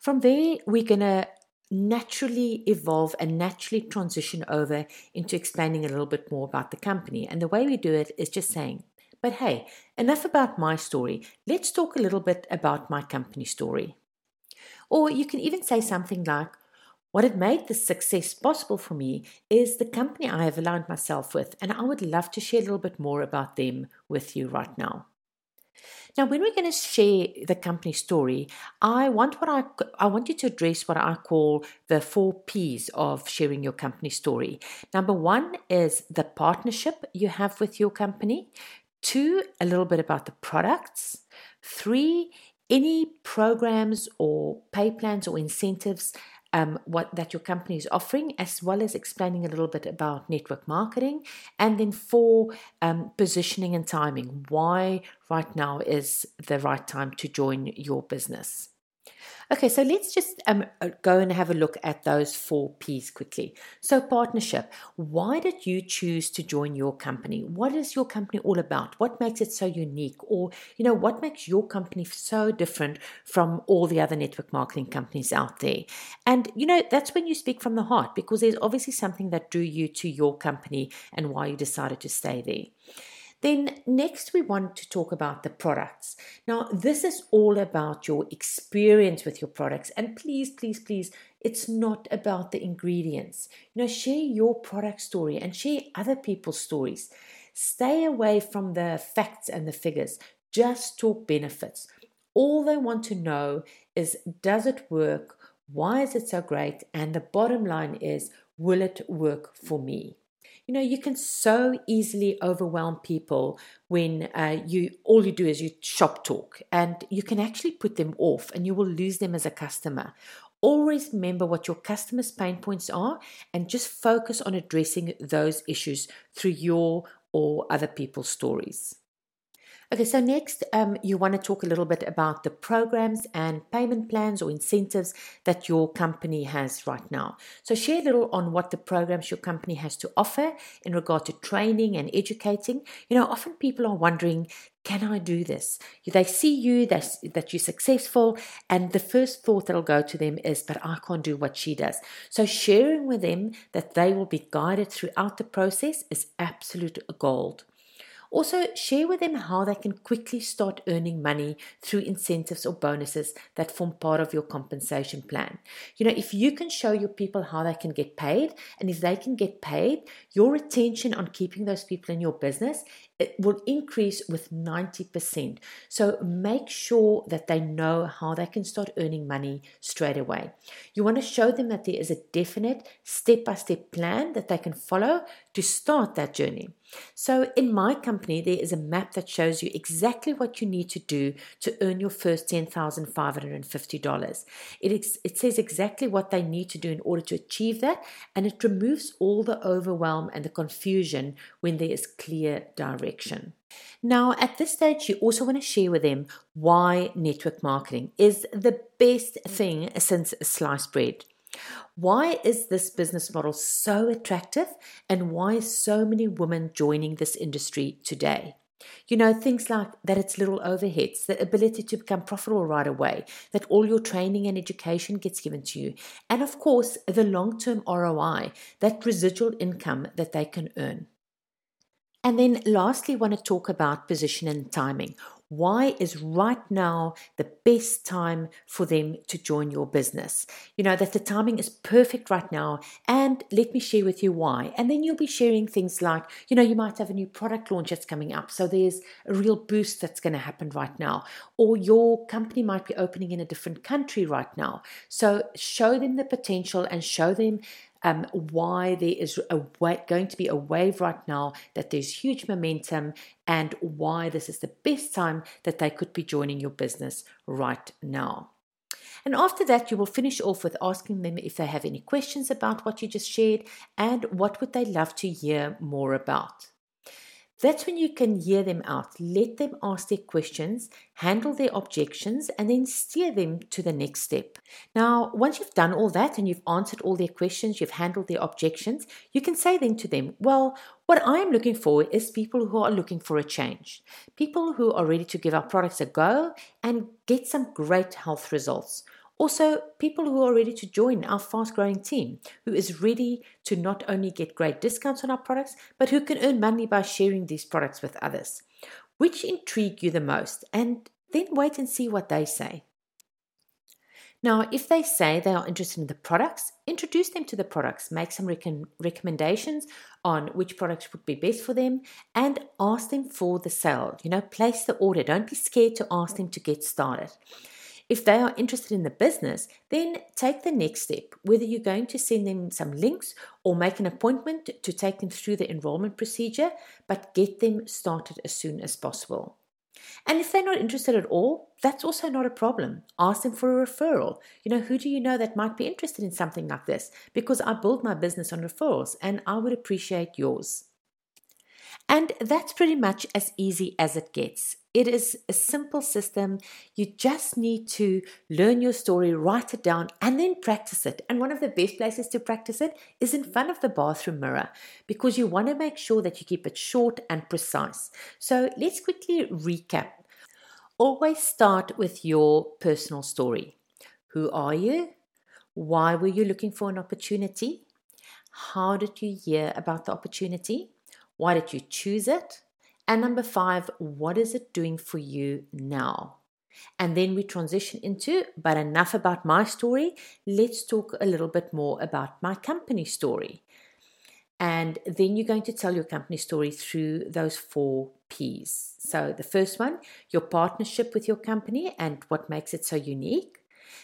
From 0.00 0.20
there, 0.20 0.56
we're 0.66 0.84
going 0.84 1.00
to 1.00 1.28
naturally 1.70 2.62
evolve 2.66 3.14
and 3.18 3.38
naturally 3.38 3.80
transition 3.80 4.44
over 4.48 4.86
into 5.12 5.36
explaining 5.36 5.84
a 5.84 5.88
little 5.88 6.06
bit 6.06 6.30
more 6.30 6.46
about 6.46 6.70
the 6.70 6.76
company. 6.76 7.26
And 7.26 7.40
the 7.40 7.48
way 7.48 7.66
we 7.66 7.76
do 7.76 7.92
it 7.92 8.12
is 8.16 8.28
just 8.28 8.50
saying, 8.50 8.84
but 9.22 9.34
hey, 9.34 9.66
enough 9.96 10.24
about 10.24 10.58
my 10.58 10.76
story. 10.76 11.26
Let's 11.46 11.70
talk 11.70 11.96
a 11.96 12.02
little 12.02 12.20
bit 12.20 12.46
about 12.50 12.90
my 12.90 13.02
company 13.02 13.44
story. 13.44 13.96
Or 14.90 15.10
you 15.10 15.24
can 15.24 15.40
even 15.40 15.62
say 15.62 15.80
something 15.80 16.24
like, 16.24 16.52
what 17.10 17.24
had 17.24 17.38
made 17.38 17.68
this 17.68 17.86
success 17.86 18.34
possible 18.34 18.76
for 18.76 18.94
me 18.94 19.24
is 19.48 19.76
the 19.76 19.84
company 19.84 20.28
I 20.28 20.44
have 20.44 20.58
aligned 20.58 20.88
myself 20.88 21.32
with, 21.32 21.54
and 21.60 21.72
I 21.72 21.82
would 21.82 22.02
love 22.02 22.30
to 22.32 22.40
share 22.40 22.60
a 22.60 22.64
little 22.64 22.78
bit 22.78 22.98
more 22.98 23.22
about 23.22 23.56
them 23.56 23.86
with 24.08 24.36
you 24.36 24.48
right 24.48 24.76
now. 24.76 25.06
Now, 26.16 26.26
when 26.26 26.40
we're 26.40 26.54
going 26.54 26.70
to 26.70 26.72
share 26.72 27.26
the 27.46 27.54
company 27.54 27.92
story, 27.92 28.48
I 28.80 29.08
want 29.08 29.40
what 29.40 29.50
I 29.50 29.64
I 29.98 30.06
want 30.06 30.28
you 30.28 30.34
to 30.36 30.46
address 30.46 30.86
what 30.86 30.96
I 30.96 31.14
call 31.16 31.64
the 31.88 32.00
four 32.00 32.34
P's 32.46 32.88
of 32.94 33.28
sharing 33.28 33.62
your 33.62 33.72
company 33.72 34.10
story. 34.10 34.60
Number 34.92 35.12
one 35.12 35.56
is 35.68 36.04
the 36.10 36.24
partnership 36.24 37.04
you 37.12 37.28
have 37.28 37.60
with 37.60 37.80
your 37.80 37.90
company. 37.90 38.50
Two, 39.02 39.42
a 39.60 39.66
little 39.66 39.84
bit 39.84 40.00
about 40.00 40.26
the 40.26 40.32
products. 40.32 41.18
Three, 41.62 42.30
any 42.70 43.06
programs 43.22 44.08
or 44.18 44.62
pay 44.72 44.90
plans 44.90 45.28
or 45.28 45.38
incentives 45.38 46.12
um, 46.54 46.78
what 46.84 47.14
that 47.14 47.32
your 47.32 47.40
company 47.40 47.76
is 47.76 47.88
offering, 47.90 48.32
as 48.38 48.62
well 48.62 48.80
as 48.80 48.94
explaining 48.94 49.44
a 49.44 49.48
little 49.48 49.66
bit 49.66 49.84
about 49.84 50.30
network 50.30 50.66
marketing, 50.68 51.24
and 51.58 51.78
then 51.78 51.90
for 51.90 52.54
um, 52.80 53.10
positioning 53.16 53.74
and 53.74 53.86
timing, 53.86 54.46
why 54.48 55.02
right 55.28 55.54
now 55.56 55.80
is 55.80 56.24
the 56.46 56.60
right 56.60 56.86
time 56.86 57.10
to 57.18 57.28
join 57.28 57.66
your 57.74 58.02
business. 58.02 58.68
Okay, 59.52 59.68
so 59.68 59.82
let's 59.82 60.14
just 60.14 60.42
um, 60.46 60.64
uh, 60.80 60.88
go 61.02 61.18
and 61.18 61.30
have 61.30 61.50
a 61.50 61.54
look 61.54 61.76
at 61.82 62.04
those 62.04 62.34
four 62.34 62.74
P's 62.78 63.10
quickly. 63.10 63.54
So, 63.80 64.00
partnership. 64.00 64.72
Why 64.96 65.38
did 65.38 65.66
you 65.66 65.82
choose 65.82 66.30
to 66.32 66.42
join 66.42 66.74
your 66.74 66.96
company? 66.96 67.44
What 67.44 67.74
is 67.74 67.94
your 67.94 68.06
company 68.06 68.40
all 68.40 68.58
about? 68.58 68.98
What 68.98 69.20
makes 69.20 69.40
it 69.40 69.52
so 69.52 69.66
unique? 69.66 70.16
Or, 70.20 70.50
you 70.76 70.84
know, 70.84 70.94
what 70.94 71.20
makes 71.20 71.46
your 71.46 71.66
company 71.66 72.04
so 72.04 72.52
different 72.52 72.98
from 73.24 73.60
all 73.66 73.86
the 73.86 74.00
other 74.00 74.16
network 74.16 74.52
marketing 74.52 74.86
companies 74.86 75.32
out 75.32 75.60
there? 75.60 75.84
And, 76.26 76.50
you 76.54 76.66
know, 76.66 76.82
that's 76.90 77.14
when 77.14 77.26
you 77.26 77.34
speak 77.34 77.62
from 77.62 77.74
the 77.74 77.84
heart 77.84 78.14
because 78.14 78.40
there's 78.40 78.56
obviously 78.62 78.92
something 78.92 79.30
that 79.30 79.50
drew 79.50 79.62
you 79.62 79.88
to 79.88 80.08
your 80.08 80.38
company 80.38 80.90
and 81.12 81.30
why 81.30 81.46
you 81.46 81.56
decided 81.56 82.00
to 82.00 82.08
stay 82.08 82.42
there. 82.44 83.04
Then, 83.44 83.82
next, 83.86 84.32
we 84.32 84.40
want 84.40 84.74
to 84.76 84.88
talk 84.88 85.12
about 85.12 85.42
the 85.42 85.50
products. 85.50 86.16
Now, 86.48 86.66
this 86.72 87.04
is 87.04 87.24
all 87.30 87.58
about 87.58 88.08
your 88.08 88.26
experience 88.30 89.26
with 89.26 89.42
your 89.42 89.50
products. 89.50 89.90
And 89.98 90.16
please, 90.16 90.48
please, 90.48 90.80
please, 90.80 91.10
it's 91.42 91.68
not 91.68 92.08
about 92.10 92.52
the 92.52 92.64
ingredients. 92.64 93.50
You 93.74 93.82
know, 93.82 93.86
share 93.86 94.16
your 94.16 94.54
product 94.54 95.02
story 95.02 95.36
and 95.36 95.54
share 95.54 95.82
other 95.94 96.16
people's 96.16 96.58
stories. 96.58 97.10
Stay 97.52 98.06
away 98.06 98.40
from 98.40 98.72
the 98.72 98.98
facts 99.14 99.50
and 99.50 99.68
the 99.68 99.72
figures. 99.72 100.18
Just 100.50 100.98
talk 100.98 101.26
benefits. 101.28 101.86
All 102.32 102.64
they 102.64 102.78
want 102.78 103.04
to 103.04 103.14
know 103.14 103.62
is 103.94 104.16
does 104.40 104.64
it 104.64 104.86
work? 104.88 105.36
Why 105.70 106.00
is 106.00 106.14
it 106.14 106.28
so 106.28 106.40
great? 106.40 106.84
And 106.94 107.12
the 107.12 107.20
bottom 107.20 107.66
line 107.66 107.96
is 107.96 108.30
will 108.56 108.80
it 108.80 109.02
work 109.06 109.54
for 109.54 109.78
me? 109.78 110.16
You 110.66 110.72
know 110.72 110.80
you 110.80 110.98
can 110.98 111.16
so 111.16 111.78
easily 111.86 112.38
overwhelm 112.42 112.96
people 112.96 113.58
when 113.88 114.28
uh, 114.34 114.56
you 114.66 114.90
all 115.04 115.24
you 115.26 115.32
do 115.32 115.46
is 115.46 115.60
you 115.60 115.70
shop 115.80 116.24
talk 116.24 116.62
and 116.72 117.04
you 117.10 117.22
can 117.22 117.38
actually 117.38 117.72
put 117.72 117.96
them 117.96 118.14
off 118.18 118.50
and 118.54 118.66
you 118.66 118.74
will 118.74 118.86
lose 118.86 119.18
them 119.18 119.34
as 119.34 119.44
a 119.46 119.50
customer. 119.50 120.14
Always 120.60 121.10
remember 121.12 121.44
what 121.44 121.68
your 121.68 121.74
customers 121.76 122.32
pain 122.32 122.56
points 122.56 122.88
are 122.88 123.18
and 123.52 123.68
just 123.68 123.88
focus 123.88 124.40
on 124.40 124.54
addressing 124.54 125.12
those 125.20 125.62
issues 125.68 126.08
through 126.34 126.52
your 126.52 127.04
or 127.32 127.66
other 127.68 127.86
people's 127.86 128.30
stories 128.30 128.96
Okay, 129.94 130.04
so 130.04 130.18
next, 130.18 130.64
um, 130.72 130.96
you 131.04 131.16
want 131.16 131.34
to 131.34 131.38
talk 131.38 131.62
a 131.62 131.66
little 131.66 131.84
bit 131.84 132.02
about 132.04 132.42
the 132.42 132.50
programs 132.50 133.28
and 133.32 133.70
payment 133.70 134.10
plans 134.10 134.42
or 134.42 134.50
incentives 134.50 135.14
that 135.44 135.68
your 135.68 135.88
company 135.92 136.42
has 136.42 136.84
right 136.84 137.08
now. 137.12 137.36
So, 137.62 137.76
share 137.76 138.00
a 138.00 138.04
little 138.04 138.28
on 138.32 138.50
what 138.50 138.72
the 138.72 138.76
programs 138.76 139.30
your 139.30 139.38
company 139.38 139.74
has 139.74 139.96
to 139.98 140.10
offer 140.16 140.54
in 140.84 140.96
regard 140.96 141.26
to 141.26 141.32
training 141.34 141.96
and 141.96 142.10
educating. 142.12 142.80
You 143.08 143.18
know, 143.18 143.26
often 143.26 143.52
people 143.52 143.86
are 143.86 143.94
wondering, 143.94 144.48
can 144.82 145.04
I 145.04 145.20
do 145.20 145.44
this? 145.44 145.78
They 146.04 146.24
see 146.24 146.52
you, 146.52 146.86
that, 146.86 147.14
that 147.32 147.52
you're 147.52 147.60
successful, 147.60 148.36
and 148.68 148.90
the 148.90 148.98
first 148.98 149.44
thought 149.44 149.66
that'll 149.66 149.82
go 149.82 150.02
to 150.02 150.18
them 150.18 150.40
is, 150.42 150.64
but 150.64 150.84
I 150.84 150.98
can't 151.06 151.22
do 151.22 151.36
what 151.36 151.56
she 151.56 151.76
does. 151.76 151.98
So, 152.30 152.46
sharing 152.46 153.06
with 153.06 153.22
them 153.22 153.52
that 153.70 153.94
they 153.94 154.12
will 154.12 154.26
be 154.26 154.48
guided 154.50 154.90
throughout 154.90 155.36
the 155.36 155.44
process 155.44 156.02
is 156.10 156.32
absolute 156.40 156.98
gold. 157.20 157.62
Also, 158.34 158.66
share 158.74 159.06
with 159.06 159.20
them 159.20 159.36
how 159.36 159.64
they 159.64 159.76
can 159.76 159.92
quickly 159.92 160.40
start 160.40 160.80
earning 160.88 161.22
money 161.22 161.56
through 161.80 162.00
incentives 162.00 162.66
or 162.66 162.72
bonuses 162.72 163.32
that 163.54 163.70
form 163.70 163.92
part 164.00 164.20
of 164.20 164.32
your 164.34 164.42
compensation 164.42 165.22
plan. 165.22 165.58
You 165.96 166.06
know, 166.06 166.14
if 166.16 166.34
you 166.34 166.50
can 166.50 166.68
show 166.68 166.90
your 166.90 167.10
people 167.10 167.44
how 167.44 167.62
they 167.62 167.74
can 167.74 167.92
get 167.92 168.16
paid, 168.16 168.54
and 168.80 168.90
if 168.90 169.00
they 169.00 169.14
can 169.14 169.36
get 169.36 169.62
paid, 169.62 170.00
your 170.32 170.50
retention 170.50 171.14
on 171.14 171.28
keeping 171.28 171.64
those 171.64 171.84
people 171.84 172.12
in 172.12 172.20
your 172.20 172.32
business 172.32 172.82
it 173.18 173.36
will 173.38 173.60
increase 173.64 174.22
with 174.28 174.50
90%. 174.50 175.58
So 175.88 176.18
make 176.20 176.68
sure 176.68 177.24
that 177.28 177.46
they 177.46 177.60
know 177.60 178.06
how 178.06 178.34
they 178.34 178.46
can 178.46 178.64
start 178.64 178.90
earning 178.96 179.28
money 179.28 179.62
straight 179.80 180.16
away. 180.16 180.50
You 180.94 181.04
want 181.04 181.16
to 181.16 181.22
show 181.22 181.52
them 181.52 181.68
that 181.68 181.84
there 181.84 181.94
is 181.98 182.10
a 182.10 182.22
definite 182.32 182.88
step 183.04 183.44
by 183.44 183.54
step 183.54 183.92
plan 183.92 184.32
that 184.32 184.48
they 184.48 184.58
can 184.58 184.72
follow 184.72 185.24
to 185.52 185.62
start 185.62 186.16
that 186.16 186.34
journey. 186.34 186.70
So, 187.14 187.50
in 187.56 187.72
my 187.72 187.94
company, 187.94 188.40
there 188.40 188.58
is 188.60 188.72
a 188.72 188.76
map 188.76 189.14
that 189.14 189.28
shows 189.28 189.64
you 189.64 189.70
exactly 189.74 190.32
what 190.32 190.60
you 190.60 190.66
need 190.68 190.88
to 190.90 191.00
do 191.00 191.34
to 191.60 191.76
earn 191.80 191.98
your 191.98 192.10
first 192.10 192.48
$10,550. 192.48 194.44
It, 194.80 194.92
ex- 194.92 195.18
it 195.24 195.36
says 195.36 195.58
exactly 195.58 196.06
what 196.06 196.30
they 196.30 196.42
need 196.42 196.68
to 196.70 196.78
do 196.78 196.92
in 196.92 197.00
order 197.00 197.22
to 197.22 197.34
achieve 197.34 197.80
that, 197.80 198.04
and 198.36 198.46
it 198.46 198.62
removes 198.62 199.14
all 199.18 199.42
the 199.42 199.60
overwhelm 199.66 200.30
and 200.34 200.44
the 200.44 200.50
confusion 200.50 201.34
when 201.60 201.78
there 201.78 201.90
is 201.90 202.06
clear 202.06 202.66
direction 202.76 203.03
direction. 203.04 203.52
Now, 204.02 204.34
at 204.38 204.58
this 204.58 204.72
stage, 204.72 205.08
you 205.08 205.16
also 205.16 205.44
want 205.44 205.56
to 205.56 205.62
share 205.62 205.90
with 205.90 206.02
them 206.02 206.26
why 206.54 207.10
network 207.14 207.62
marketing 207.62 208.12
is 208.18 208.46
the 208.52 208.80
best 208.98 209.38
thing 209.46 209.90
since 209.98 210.34
sliced 210.42 210.92
bread. 210.92 211.24
Why 211.94 212.38
is 212.44 212.68
this 212.68 212.90
business 212.90 213.32
model 213.32 213.52
so 213.52 214.08
attractive 214.08 214.68
and 215.08 215.30
why 215.30 215.60
so 215.60 216.04
many 216.04 216.26
women 216.28 216.70
joining 216.74 217.14
this 217.14 217.36
industry 217.36 217.98
today? 218.04 218.56
You 219.08 219.16
know, 219.16 219.32
things 219.32 219.70
like 219.70 219.92
that 220.04 220.18
it's 220.18 220.36
little 220.36 220.60
overheads, 220.60 221.24
the 221.26 221.40
ability 221.40 221.82
to 221.84 221.96
become 221.96 222.22
profitable 222.22 222.66
right 222.66 222.86
away, 222.86 223.24
that 223.52 223.64
all 223.70 223.86
your 223.86 224.00
training 224.00 224.46
and 224.46 224.58
education 224.58 225.16
gets 225.16 225.40
given 225.40 225.62
to 225.62 225.78
you, 225.78 225.94
and 226.28 226.42
of 226.42 226.58
course, 226.58 226.98
the 227.06 227.24
long 227.24 227.58
term 227.58 227.82
ROI, 227.88 228.52
that 228.80 229.06
residual 229.06 229.52
income 229.58 230.08
that 230.16 230.32
they 230.32 230.44
can 230.44 230.68
earn. 230.76 231.06
And 232.24 232.38
then 232.38 232.62
lastly, 232.64 233.14
want 233.14 233.36
to 233.36 233.42
talk 233.42 233.68
about 233.68 234.08
position 234.08 234.48
and 234.48 234.72
timing. 234.72 235.14
Why 235.50 235.94
is 236.00 236.22
right 236.22 236.70
now 236.70 237.14
the 237.36 237.50
best 237.64 238.06
time 238.06 238.48
for 238.66 238.86
them 238.86 239.18
to 239.28 239.36
join 239.36 239.70
your 239.70 239.86
business? 239.86 240.46
You 240.76 240.84
know, 240.84 240.96
that 240.96 241.12
the 241.12 241.20
timing 241.20 241.58
is 241.58 241.68
perfect 241.68 242.30
right 242.30 242.50
now. 242.50 242.80
And 243.06 243.44
let 243.52 243.74
me 243.74 243.78
share 243.78 244.06
with 244.06 244.22
you 244.22 244.32
why. 244.32 244.72
And 244.78 244.90
then 244.90 245.04
you'll 245.04 245.16
be 245.16 245.26
sharing 245.26 245.68
things 245.68 246.00
like, 246.00 246.24
you 246.48 246.56
know, 246.56 246.62
you 246.62 246.74
might 246.74 246.96
have 246.96 247.10
a 247.10 247.14
new 247.14 247.26
product 247.26 247.70
launch 247.70 247.90
that's 247.90 248.06
coming 248.06 248.32
up. 248.32 248.50
So 248.50 248.66
there's 248.66 249.00
a 249.26 249.34
real 249.34 249.56
boost 249.56 250.00
that's 250.00 250.18
going 250.18 250.32
to 250.32 250.38
happen 250.38 250.70
right 250.70 250.98
now. 250.98 251.24
Or 251.58 251.76
your 251.76 252.26
company 252.26 252.62
might 252.62 252.86
be 252.86 252.94
opening 252.94 253.30
in 253.30 253.38
a 253.38 253.44
different 253.44 253.84
country 253.84 254.24
right 254.24 254.56
now. 254.56 254.82
So 255.10 255.42
show 255.54 255.98
them 255.98 256.16
the 256.16 256.24
potential 256.24 256.88
and 256.90 257.04
show 257.04 257.34
them 257.34 257.60
um, 258.04 258.26
why 258.32 258.94
there 258.94 259.14
is 259.18 259.40
a 259.50 259.62
way, 259.80 260.02
going 260.06 260.28
to 260.28 260.36
be 260.36 260.46
a 260.46 260.54
wave 260.54 261.00
right 261.00 261.26
now, 261.26 261.54
that 261.74 261.90
there's 261.90 262.22
huge 262.22 262.46
momentum, 262.46 263.14
and 263.46 263.74
why 263.80 264.28
this 264.28 264.48
is 264.48 264.60
the 264.60 264.72
best 264.84 265.14
time 265.14 265.42
that 265.64 265.78
they 265.78 265.90
could 265.90 266.12
be 266.12 266.22
joining 266.22 266.60
your 266.60 266.70
business 266.70 267.24
right 267.46 267.90
now. 268.02 268.50
And 269.24 269.34
after 269.34 269.64
that, 269.64 269.90
you 269.90 269.96
will 269.96 270.06
finish 270.06 270.40
off 270.40 270.62
with 270.62 270.76
asking 270.82 271.22
them 271.22 271.38
if 271.38 271.56
they 271.56 271.66
have 271.66 271.86
any 271.86 272.00
questions 272.00 272.50
about 272.50 272.84
what 272.84 273.00
you 273.00 273.08
just 273.08 273.30
shared 273.30 273.64
and 273.96 274.24
what 274.26 274.60
would 274.60 274.74
they 274.74 274.84
love 274.84 275.14
to 275.16 275.28
hear 275.28 275.76
more 275.80 276.12
about. 276.12 276.68
That's 277.60 277.86
when 277.86 277.96
you 277.96 278.12
can 278.12 278.40
hear 278.40 278.62
them 278.62 278.82
out. 278.84 279.18
Let 279.20 279.56
them 279.58 279.76
ask 279.82 280.08
their 280.08 280.18
questions, 280.18 280.90
handle 281.14 281.54
their 281.54 281.70
objections, 281.72 282.50
and 282.58 282.68
then 282.68 282.84
steer 282.84 283.32
them 283.32 283.60
to 283.70 283.82
the 283.82 283.92
next 283.92 284.22
step. 284.22 284.58
Now, 284.94 285.30
once 285.32 285.58
you've 285.58 285.74
done 285.74 285.92
all 285.92 286.10
that 286.10 286.36
and 286.36 286.48
you've 286.48 286.62
answered 286.66 287.00
all 287.02 287.16
their 287.16 287.28
questions, 287.28 287.80
you've 287.80 287.90
handled 287.90 288.28
their 288.28 288.40
objections, 288.40 289.06
you 289.32 289.40
can 289.40 289.54
say 289.54 289.78
then 289.78 289.96
to 289.98 290.08
them, 290.08 290.34
Well, 290.38 290.76
what 291.06 291.22
I'm 291.24 291.50
looking 291.50 291.74
for 291.74 292.02
is 292.04 292.30
people 292.30 292.66
who 292.66 292.78
are 292.82 292.90
looking 292.90 293.20
for 293.20 293.38
a 293.38 293.44
change, 293.44 294.02
people 294.36 294.72
who 294.72 294.92
are 294.92 295.06
ready 295.06 295.24
to 295.26 295.38
give 295.38 295.54
our 295.54 295.62
products 295.62 296.00
a 296.00 296.06
go 296.06 296.54
and 296.82 297.06
get 297.26 297.46
some 297.46 297.72
great 297.72 298.14
health 298.14 298.50
results. 298.50 299.04
Also, 299.36 299.80
people 299.98 300.24
who 300.24 300.42
are 300.42 300.54
ready 300.54 300.72
to 300.72 300.90
join 300.90 301.24
our 301.24 301.40
fast 301.40 301.74
growing 301.74 302.00
team, 302.00 302.38
who 302.64 302.72
is 302.72 303.00
ready 303.00 303.42
to 303.64 303.74
not 303.74 304.04
only 304.08 304.30
get 304.30 304.54
great 304.54 304.80
discounts 304.80 305.24
on 305.24 305.30
our 305.30 305.38
products, 305.38 305.74
but 305.98 306.10
who 306.10 306.20
can 306.20 306.38
earn 306.38 306.60
money 306.60 306.86
by 306.86 307.02
sharing 307.02 307.46
these 307.46 307.64
products 307.64 308.00
with 308.00 308.16
others. 308.22 308.62
Which 309.18 309.44
intrigue 309.44 310.02
you 310.02 310.10
the 310.10 310.20
most? 310.20 310.64
And 310.72 311.10
then 311.32 311.46
wait 311.50 311.78
and 311.78 311.88
see 311.88 312.08
what 312.08 312.28
they 312.28 312.44
say. 312.44 312.84
Now, 314.44 314.68
if 314.70 314.88
they 314.88 315.02
say 315.02 315.40
they 315.40 315.54
are 315.54 315.66
interested 315.66 316.02
in 316.02 316.06
the 316.06 316.14
products, 316.14 316.72
introduce 316.86 317.30
them 317.30 317.46
to 317.46 317.56
the 317.56 317.64
products, 317.64 318.12
make 318.12 318.30
some 318.30 318.44
rec- 318.44 318.66
recommendations 319.02 319.86
on 320.22 320.48
which 320.48 320.76
products 320.76 321.10
would 321.12 321.24
be 321.24 321.34
best 321.34 321.62
for 321.62 321.72
them, 321.72 322.02
and 322.34 322.60
ask 322.78 323.08
them 323.08 323.24
for 323.24 323.58
the 323.58 323.70
sale. 323.70 324.18
You 324.22 324.28
know, 324.28 324.42
place 324.42 324.84
the 324.84 324.96
order. 324.96 325.22
Don't 325.22 325.48
be 325.48 325.56
scared 325.56 325.96
to 325.96 326.06
ask 326.10 326.36
them 326.36 326.50
to 326.50 326.60
get 326.60 326.84
started. 326.84 327.30
If 328.08 328.24
they 328.24 328.36
are 328.36 328.54
interested 328.56 328.92
in 328.92 329.02
the 329.02 329.10
business, 329.10 329.66
then 329.88 330.18
take 330.36 330.62
the 330.62 330.72
next 330.72 331.02
step, 331.02 331.34
whether 331.42 331.64
you're 331.64 331.80
going 331.80 332.06
to 332.08 332.18
send 332.18 332.46
them 332.46 332.70
some 332.70 332.92
links 332.92 333.34
or 333.62 333.74
make 333.74 333.98
an 333.98 334.06
appointment 334.06 334.68
to 334.82 334.92
take 334.92 335.20
them 335.20 335.30
through 335.30 335.56
the 335.56 335.70
enrollment 335.70 336.16
procedure, 336.18 336.70
but 337.08 337.34
get 337.34 337.60
them 337.60 337.86
started 337.86 338.40
as 338.44 338.54
soon 338.54 338.80
as 338.80 338.96
possible. 338.96 339.56
And 340.26 340.38
if 340.38 340.52
they're 340.52 340.64
not 340.64 340.78
interested 340.78 341.14
at 341.14 341.26
all, 341.26 341.72
that's 341.82 342.04
also 342.04 342.28
not 342.28 342.46
a 342.46 342.50
problem. 342.50 343.02
Ask 343.18 343.42
them 343.42 343.52
for 343.52 343.82
a 343.82 343.86
referral. 343.86 344.38
You 344.62 344.70
know, 344.70 344.80
who 344.80 344.98
do 344.98 345.08
you 345.08 345.20
know 345.20 345.38
that 345.38 345.56
might 345.56 345.76
be 345.76 345.86
interested 345.86 346.24
in 346.24 346.32
something 346.32 346.68
like 346.68 346.86
this? 346.86 347.10
Because 347.32 347.60
I 347.60 347.74
build 347.74 348.04
my 348.04 348.14
business 348.14 348.52
on 348.52 348.60
referrals 348.60 349.16
and 349.22 349.42
I 349.46 349.56
would 349.56 349.72
appreciate 349.72 350.36
yours. 350.36 350.84
And 352.08 352.32
that's 352.40 352.72
pretty 352.72 352.96
much 352.96 353.26
as 353.34 353.52
easy 353.56 353.94
as 353.98 354.16
it 354.16 354.32
gets. 354.32 354.76
It 354.94 355.08
is 355.08 355.36
a 355.48 355.52
simple 355.52 356.00
system. 356.00 356.58
You 356.94 357.06
just 357.06 357.56
need 357.56 357.88
to 357.88 358.22
learn 358.48 358.80
your 358.80 358.92
story, 358.92 359.34
write 359.34 359.74
it 359.74 359.82
down, 359.82 360.08
and 360.22 360.38
then 360.38 360.60
practice 360.60 361.04
it. 361.04 361.22
And 361.28 361.40
one 361.40 361.50
of 361.50 361.60
the 361.60 361.68
best 361.68 361.96
places 361.96 362.28
to 362.28 362.38
practice 362.38 362.80
it 362.80 362.96
is 363.20 363.34
in 363.34 363.42
front 363.42 363.70
of 363.70 363.80
the 363.80 363.88
bathroom 363.88 364.38
mirror 364.38 364.68
because 365.08 365.36
you 365.36 365.48
want 365.48 365.66
to 365.66 365.74
make 365.74 365.98
sure 365.98 366.22
that 366.22 366.40
you 366.40 366.46
keep 366.46 366.64
it 366.64 366.78
short 366.78 367.18
and 367.28 367.48
precise. 367.50 368.12
So 368.38 368.70
let's 368.76 369.00
quickly 369.00 369.46
recap. 369.46 370.10
Always 370.96 371.38
start 371.42 371.98
with 371.98 372.24
your 372.24 372.64
personal 372.80 373.22
story. 373.22 373.76
Who 374.28 374.50
are 374.52 374.74
you? 374.74 375.10
Why 375.74 376.14
were 376.14 376.28
you 376.28 376.44
looking 376.44 376.70
for 376.72 376.88
an 376.88 376.98
opportunity? 376.98 377.82
How 378.50 378.96
did 378.96 379.22
you 379.22 379.36
hear 379.36 379.72
about 379.76 380.06
the 380.06 380.12
opportunity? 380.12 380.90
Why 381.36 381.54
did 381.54 381.72
you 381.72 381.80
choose 381.80 382.28
it? 382.28 382.63
And 383.06 383.20
number 383.20 383.42
five, 383.42 383.90
what 383.98 384.38
is 384.38 384.54
it 384.54 384.72
doing 384.72 384.96
for 384.96 385.18
you 385.18 385.64
now? 385.72 386.36
And 386.98 387.16
then 387.16 387.34
we 387.34 387.44
transition 387.44 388.00
into, 388.02 388.44
but 388.56 388.76
enough 388.76 389.14
about 389.14 389.44
my 389.44 389.64
story. 389.64 390.14
Let's 390.46 390.84
talk 390.84 391.14
a 391.20 391.26
little 391.26 391.48
bit 391.48 391.72
more 391.72 392.00
about 392.02 392.42
my 392.42 392.54
company 392.54 393.04
story. 393.04 393.62
And 394.58 394.98
then 395.04 395.36
you're 395.36 395.46
going 395.46 395.62
to 395.62 395.72
tell 395.72 395.94
your 395.94 396.04
company 396.04 396.36
story 396.36 396.70
through 396.70 397.30
those 397.30 397.56
four 397.56 398.10
P's. 398.28 398.94
So 398.98 399.34
the 399.36 399.42
first 399.42 399.78
one, 399.78 399.98
your 400.30 400.42
partnership 400.42 401.12
with 401.12 401.28
your 401.28 401.36
company 401.36 401.94
and 401.98 402.24
what 402.28 402.48
makes 402.48 402.72
it 402.72 402.84
so 402.84 402.96
unique. 402.96 403.58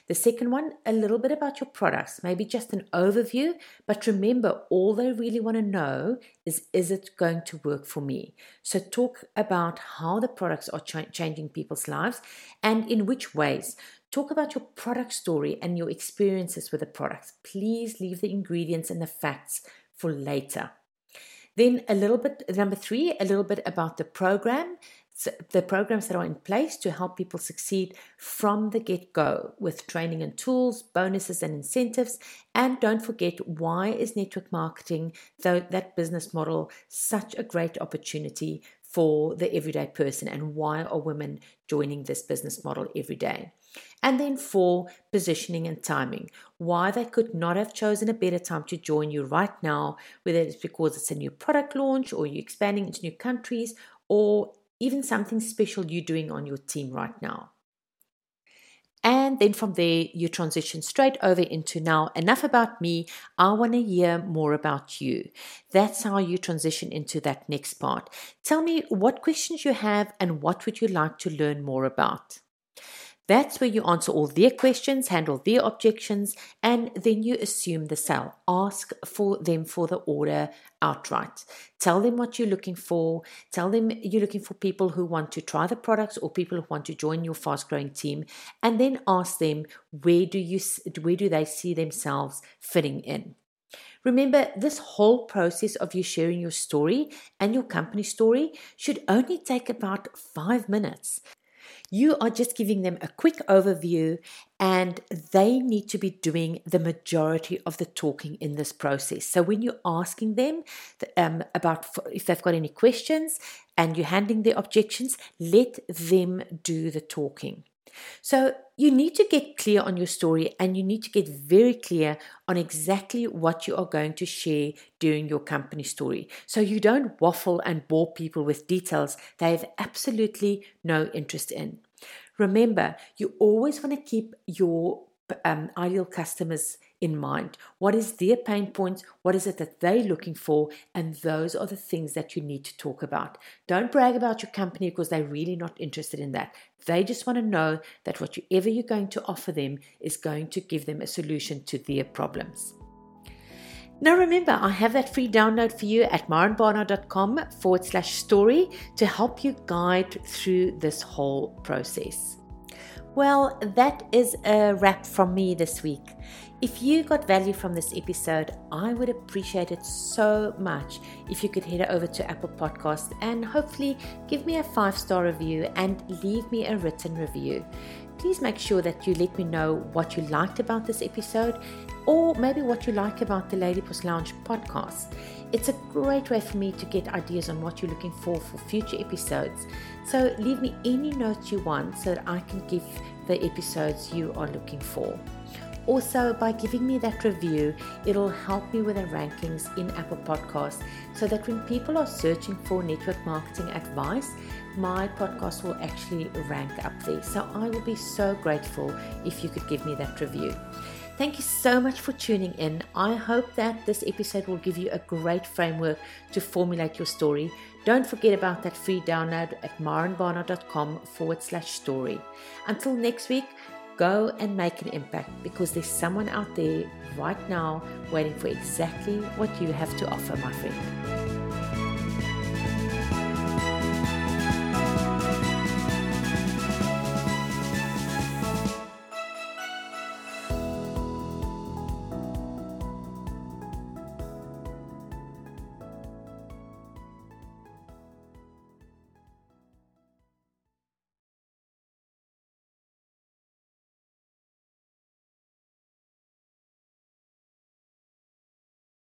The 0.07 0.15
second 0.15 0.51
one, 0.51 0.73
a 0.85 0.93
little 0.93 1.19
bit 1.19 1.33
about 1.33 1.61
your 1.61 1.71
products, 1.71 2.23
maybe 2.23 2.45
just 2.45 2.73
an 2.73 2.85
overview, 2.93 3.55
but 3.87 4.07
remember, 4.07 4.63
all 4.71 4.95
they 4.95 5.13
really 5.13 5.41
want 5.41 5.57
to 5.57 5.63
know 5.63 6.19
is 6.45 6.67
is 6.73 6.91
it 6.91 7.11
going 7.17 7.43
to 7.47 7.61
work 7.65 7.87
for 7.87 8.01
me? 8.01 8.35
So, 8.63 8.79
talk 8.79 9.25
about 9.37 9.79
how 9.99 10.21
the 10.21 10.29
products 10.29 10.69
are 10.69 10.81
ch- 10.81 11.13
changing 11.13 11.51
people's 11.51 11.89
lives 11.89 12.21
and 12.63 12.91
in 12.91 13.07
which 13.07 13.35
ways. 13.35 13.77
Talk 14.11 14.33
about 14.33 14.57
your 14.57 14.65
product 14.75 15.13
story 15.13 15.59
and 15.63 15.79
your 15.79 15.89
experiences 15.89 16.73
with 16.73 16.81
the 16.81 16.87
products. 16.87 17.35
Please 17.45 18.01
leave 18.01 18.21
the 18.21 18.33
ingredients 18.33 18.91
and 18.91 19.01
the 19.01 19.07
facts 19.07 19.63
for 19.97 20.13
later. 20.13 20.73
Then, 21.57 21.83
a 21.89 21.95
little 21.95 22.17
bit, 22.17 22.43
number 22.57 22.77
three, 22.77 23.15
a 23.21 23.25
little 23.25 23.45
bit 23.45 23.61
about 23.67 23.97
the 23.97 24.05
program 24.05 24.79
the 25.51 25.63
programs 25.63 26.09
that 26.09 26.17
are 26.17 26.25
in 26.25 26.37
place 26.37 26.77
to 26.79 26.91
help 26.91 27.17
people 27.17 27.39
succeed 27.39 27.95
from 28.17 28.71
the 28.71 28.81
get 28.81 29.13
go 29.13 29.55
with 29.59 29.87
training 29.87 30.23
and 30.23 30.37
tools, 30.37 30.83
bonuses 30.83 31.43
and 31.43 31.55
incentives. 31.55 32.19
And 32.55 32.81
don't 32.81 33.03
forget, 33.03 33.47
why 33.47 33.89
is 33.89 34.17
network 34.17 34.51
marketing, 34.51 35.13
though 35.43 35.61
that 35.61 35.97
business 35.97 36.33
model, 36.33 36.71
such 36.89 37.35
a 37.37 37.43
great 37.43 37.79
opportunity 37.81 38.63
for 38.83 39.37
the 39.37 39.55
everyday 39.55 39.87
person 39.87 40.27
and 40.27 40.55
why 40.55 40.83
are 40.83 40.99
women 40.99 41.39
joining 41.69 42.05
this 42.05 42.23
business 42.23 42.65
model 42.65 42.89
every 42.97 43.17
day? 43.17 43.53
And 44.03 44.19
then 44.19 44.37
four, 44.37 44.87
positioning 45.13 45.69
and 45.69 45.81
timing. 45.83 46.31
Why 46.59 46.91
they 46.91 47.05
could 47.05 47.35
not 47.35 47.57
have 47.57 47.75
chosen 47.75 48.09
a 48.09 48.15
better 48.15 48.39
time 48.39 48.65
to 48.65 48.77
join 48.77 49.11
you 49.11 49.25
right 49.25 49.63
now, 49.63 49.97
whether 50.25 50.41
it's 50.41 50.57
because 50.57 50.97
it's 50.97 51.11
a 51.11 51.15
new 51.15 51.31
product 51.31 51.77
launch 51.77 52.13
or 52.13 52.27
you're 52.27 52.43
expanding 52.43 52.87
into 52.87 53.03
new 53.03 53.13
countries 53.13 53.75
or 54.09 54.53
even 54.81 55.03
something 55.03 55.41
special 55.41 55.87
you're 55.87 56.05
doing 56.05 56.31
on 56.31 56.47
your 56.47 56.57
team 56.57 56.91
right 56.91 57.21
now. 57.23 57.51
And 59.03 59.39
then 59.39 59.55
from 59.55 59.75
there, 59.75 60.07
you 60.13 60.29
transition 60.29 60.83
straight 60.83 61.17
over 61.23 61.41
into 61.41 61.81
now, 61.81 62.11
enough 62.15 62.45
about 62.45 62.83
me. 62.83 63.07
I 63.39 63.53
want 63.53 63.73
to 63.73 63.83
hear 63.83 64.19
more 64.19 64.53
about 64.53 65.01
you. 65.01 65.31
That's 65.73 66.03
how 66.03 66.19
you 66.19 66.37
transition 66.37 66.93
into 66.93 67.19
that 67.21 67.49
next 67.49 67.75
part. 67.75 68.11
Tell 68.45 68.63
me 68.63 68.83
what 68.91 69.23
questions 69.23 69.65
you 69.65 69.73
have 69.73 70.13
and 70.21 70.43
what 70.43 70.67
would 70.67 70.83
you 70.83 70.89
like 70.89 71.19
to 71.21 71.31
learn 71.31 71.63
more 71.63 71.85
about. 71.85 72.41
That's 73.31 73.61
where 73.61 73.71
you 73.71 73.85
answer 73.85 74.11
all 74.11 74.27
their 74.27 74.51
questions, 74.51 75.07
handle 75.07 75.39
their 75.39 75.61
objections, 75.61 76.35
and 76.65 76.91
then 76.97 77.23
you 77.23 77.37
assume 77.37 77.85
the 77.85 77.95
sale. 77.95 78.35
Ask 78.49 78.91
for 79.07 79.39
them 79.39 79.65
for 79.65 79.87
the 79.87 79.99
order 79.99 80.51
outright. 80.83 81.45
Tell 81.79 82.01
them 82.01 82.17
what 82.17 82.41
you're 82.41 82.49
looking 82.49 82.75
for. 82.75 83.23
Tell 83.53 83.71
them 83.71 83.93
you're 84.03 84.21
looking 84.21 84.41
for 84.41 84.55
people 84.55 84.89
who 84.89 85.05
want 85.05 85.31
to 85.31 85.41
try 85.41 85.69
the 85.69 85.77
products 85.77 86.19
or 86.19 86.29
people 86.29 86.59
who 86.59 86.67
want 86.69 86.87
to 86.87 86.95
join 86.97 87.23
your 87.23 87.35
fast 87.35 87.69
growing 87.69 87.91
team, 87.91 88.25
and 88.65 88.81
then 88.81 88.99
ask 89.07 89.39
them 89.39 89.65
where 89.93 90.27
do 90.27 90.41
you 90.41 90.59
where 91.01 91.15
do 91.15 91.29
they 91.29 91.45
see 91.45 91.73
themselves 91.73 92.43
fitting 92.59 92.99
in. 92.99 93.37
Remember, 94.03 94.49
this 94.57 94.79
whole 94.79 95.27
process 95.27 95.77
of 95.77 95.95
you 95.95 96.03
sharing 96.03 96.41
your 96.41 96.51
story 96.51 97.11
and 97.39 97.55
your 97.55 97.63
company 97.63 98.03
story 98.03 98.51
should 98.77 99.05
only 99.07 99.39
take 99.39 99.71
about 99.71 100.19
five 100.19 100.69
minutes. 100.69 101.21
You 101.91 102.17
are 102.21 102.31
just 102.31 102.57
giving 102.57 102.83
them 102.83 102.99
a 103.01 103.09
quick 103.09 103.39
overview, 103.49 104.19
and 104.59 105.01
they 105.33 105.59
need 105.59 105.89
to 105.89 105.99
be 105.99 106.11
doing 106.11 106.61
the 106.67 106.79
majority 106.79 107.61
of 107.65 107.79
the 107.79 107.87
talking 107.87 108.37
in 108.37 108.57
this 108.57 108.73
process. 108.73 109.25
So, 109.25 109.43
when 109.43 109.63
you're 109.63 109.81
asking 109.85 110.35
them 110.35 110.65
um, 111.17 111.45
about 111.55 111.87
if 112.13 112.27
they've 112.27 112.43
got 112.43 112.55
any 112.55 112.69
questions 112.69 113.39
and 113.77 113.97
you're 113.97 114.07
handling 114.07 114.43
their 114.43 114.57
objections, 114.57 115.17
let 115.39 115.79
them 115.89 116.43
do 116.63 116.91
the 116.91 117.01
talking. 117.01 117.65
So, 118.23 118.55
you 118.77 118.91
need 118.91 119.15
to 119.17 119.27
get 119.31 119.59
clear 119.59 119.83
on 119.83 119.97
your 119.97 120.07
story 120.07 120.55
and 120.59 120.77
you 120.77 120.83
need 120.83 121.03
to 121.03 121.11
get 121.11 121.29
very 121.29 121.75
clear 121.75 122.17
on 122.49 122.57
exactly 122.57 123.27
what 123.27 123.69
you 123.69 123.77
are 123.77 123.85
going 123.85 124.15
to 124.15 124.27
share 124.27 124.73
during 124.99 125.29
your 125.29 125.41
company 125.41 125.83
story. 125.83 126.29
So, 126.47 126.61
you 126.61 126.81
don't 126.81 127.21
waffle 127.21 127.61
and 127.61 127.87
bore 127.89 128.13
people 128.13 128.45
with 128.45 128.67
details 128.67 129.17
they 129.39 129.51
have 129.53 129.65
absolutely 129.79 130.65
no 130.83 131.11
interest 131.13 131.51
in. 131.51 131.79
Remember, 132.39 132.97
you 133.17 133.35
always 133.39 133.83
want 133.83 133.95
to 133.95 134.03
keep 134.03 134.35
your 134.47 135.03
um, 135.45 135.71
ideal 135.77 136.05
customers 136.05 136.79
in 137.01 137.17
mind. 137.17 137.57
What 137.79 137.95
is 137.95 138.13
their 138.13 138.37
pain 138.37 138.69
points? 138.73 139.03
What 139.23 139.35
is 139.35 139.47
it 139.47 139.59
that 139.59 139.81
they're 139.81 140.03
looking 140.03 140.35
for? 140.35 140.69
And 140.95 141.15
those 141.15 141.55
are 141.55 141.67
the 141.67 141.77
things 141.77 142.13
that 142.15 142.37
you 142.37 142.43
need 142.43 142.65
to 142.65 142.77
talk 142.77 143.03
about. 143.03 143.39
Don't 143.67 143.93
brag 143.93 144.17
about 144.17 144.43
your 144.43 144.53
company 144.53 144.91
because 144.91 145.09
they're 145.09 145.25
really 145.25 145.57
not 145.57 145.81
interested 145.81 146.21
in 146.21 146.33
that. 146.33 146.55
They 146.87 147.05
just 147.05 147.27
want 147.27 147.37
to 147.39 147.43
know 147.43 147.81
that 148.05 148.21
whatever 148.21 148.69
you're 148.69 148.85
going 148.85 149.09
to 149.09 149.25
offer 149.25 149.53
them 149.53 149.79
is 150.01 150.17
going 150.17 150.49
to 150.49 150.61
give 150.61 150.87
them 150.87 151.01
a 151.01 151.07
solution 151.07 151.65
to 151.65 151.79
their 151.79 152.05
problems. 152.05 152.75
Now, 154.03 154.17
remember, 154.17 154.53
I 154.53 154.71
have 154.71 154.95
that 154.95 155.13
free 155.13 155.29
download 155.29 155.79
for 155.79 155.85
you 155.85 156.05
at 156.05 156.27
marenbarnard.com 156.29 157.51
forward 157.61 157.85
slash 157.85 158.15
story 158.15 158.71
to 158.97 159.05
help 159.05 159.45
you 159.45 159.55
guide 159.67 160.25
through 160.25 160.79
this 160.79 161.03
whole 161.03 161.49
process. 161.65 162.39
Well, 163.15 163.59
that 163.75 164.05
is 164.13 164.37
a 164.45 164.75
wrap 164.77 165.05
from 165.05 165.35
me 165.35 165.55
this 165.55 165.83
week. 165.83 166.15
If 166.63 166.83
you 166.83 167.05
got 167.05 167.27
value 167.27 167.55
from 167.55 167.73
this 167.73 167.95
episode, 167.97 168.51
I 168.71 168.93
would 168.93 169.09
appreciate 169.09 169.73
it 169.73 169.83
so 169.83 170.55
much 170.59 171.01
if 171.31 171.43
you 171.43 171.49
could 171.49 171.65
head 171.65 171.89
over 171.89 172.07
to 172.07 172.31
Apple 172.31 172.51
Podcast 172.51 173.15
and 173.23 173.43
hopefully 173.43 173.97
give 174.29 174.45
me 174.45 174.57
a 174.57 174.63
five 174.63 174.99
star 174.99 175.25
review 175.25 175.71
and 175.77 176.03
leave 176.23 176.53
me 176.53 176.67
a 176.67 176.77
written 176.77 177.15
review. 177.15 177.65
Please 178.19 178.43
make 178.43 178.59
sure 178.59 178.83
that 178.83 179.07
you 179.07 179.15
let 179.15 179.39
me 179.39 179.45
know 179.45 179.77
what 179.95 180.19
you 180.19 180.23
liked 180.25 180.61
about 180.61 180.87
this 180.87 181.01
episode 181.01 181.59
or 182.05 182.35
maybe 182.35 182.61
what 182.61 182.87
you 182.87 182.93
like 182.93 183.23
about 183.23 183.49
the 183.49 183.57
Ladyboss 183.57 184.05
Lounge 184.05 184.35
podcast. 184.45 185.15
It's 185.53 185.71
a 185.71 185.81
great 185.91 186.29
way 186.29 186.41
for 186.41 186.59
me 186.59 186.73
to 186.73 186.85
get 186.85 187.09
ideas 187.09 187.49
on 187.49 187.63
what 187.63 187.81
you're 187.81 187.91
looking 187.91 188.13
for 188.13 188.39
for 188.39 188.59
future 188.59 189.01
episodes. 189.01 189.67
So 190.05 190.35
leave 190.39 190.61
me 190.61 190.75
any 190.85 191.13
notes 191.13 191.51
you 191.51 191.61
want 191.61 191.97
so 191.97 192.15
that 192.15 192.29
I 192.29 192.41
can 192.41 192.67
give 192.67 192.85
the 193.29 193.43
episodes 193.43 194.13
you 194.13 194.35
are 194.35 194.49
looking 194.49 194.81
for. 194.81 195.19
Also, 195.91 196.33
by 196.33 196.53
giving 196.53 196.87
me 196.87 196.99
that 196.99 197.25
review, 197.25 197.75
it'll 198.07 198.29
help 198.29 198.63
me 198.73 198.81
with 198.81 198.95
the 198.95 199.03
rankings 199.07 199.77
in 199.77 199.91
Apple 199.97 200.19
Podcasts 200.19 200.85
so 201.15 201.27
that 201.27 201.45
when 201.49 201.59
people 201.63 201.99
are 201.99 202.07
searching 202.07 202.55
for 202.63 202.81
network 202.81 203.19
marketing 203.27 203.69
advice, 203.71 204.29
my 204.77 205.09
podcast 205.09 205.65
will 205.65 205.75
actually 205.81 206.29
rank 206.49 206.85
up 206.85 206.93
there. 207.03 207.21
So 207.25 207.45
I 207.55 207.69
will 207.69 207.81
be 207.81 207.97
so 207.97 208.37
grateful 208.37 208.97
if 209.25 209.43
you 209.43 209.49
could 209.49 209.67
give 209.67 209.85
me 209.85 209.97
that 209.97 210.21
review. 210.21 210.55
Thank 211.19 211.37
you 211.37 211.43
so 211.43 211.81
much 211.81 212.01
for 212.01 212.13
tuning 212.13 212.53
in. 212.53 212.83
I 212.95 213.15
hope 213.15 213.55
that 213.57 213.85
this 213.85 214.05
episode 214.07 214.47
will 214.47 214.57
give 214.59 214.79
you 214.79 214.91
a 214.93 215.01
great 215.01 215.45
framework 215.45 215.99
to 216.31 216.41
formulate 216.41 216.99
your 217.01 217.07
story. 217.07 217.51
Don't 217.85 218.07
forget 218.07 218.33
about 218.33 218.63
that 218.63 218.77
free 218.77 219.01
download 219.01 219.53
at 219.63 219.77
marenbarnard.com 219.79 221.01
forward 221.01 221.43
slash 221.43 221.73
story. 221.73 222.21
Until 222.69 222.95
next 222.95 223.29
week, 223.29 223.45
go 224.01 224.33
and 224.39 224.57
make 224.57 224.81
an 224.81 224.89
impact 224.89 225.31
because 225.43 225.73
there's 225.73 225.87
someone 225.87 226.27
out 226.31 226.57
there 226.57 226.91
right 227.19 227.51
now 227.51 227.83
waiting 228.11 228.35
for 228.35 228.49
exactly 228.49 229.19
what 229.37 229.51
you 229.61 229.73
have 229.73 229.95
to 229.99 230.09
offer, 230.11 230.37
my 230.39 230.53
friend. 230.53 231.20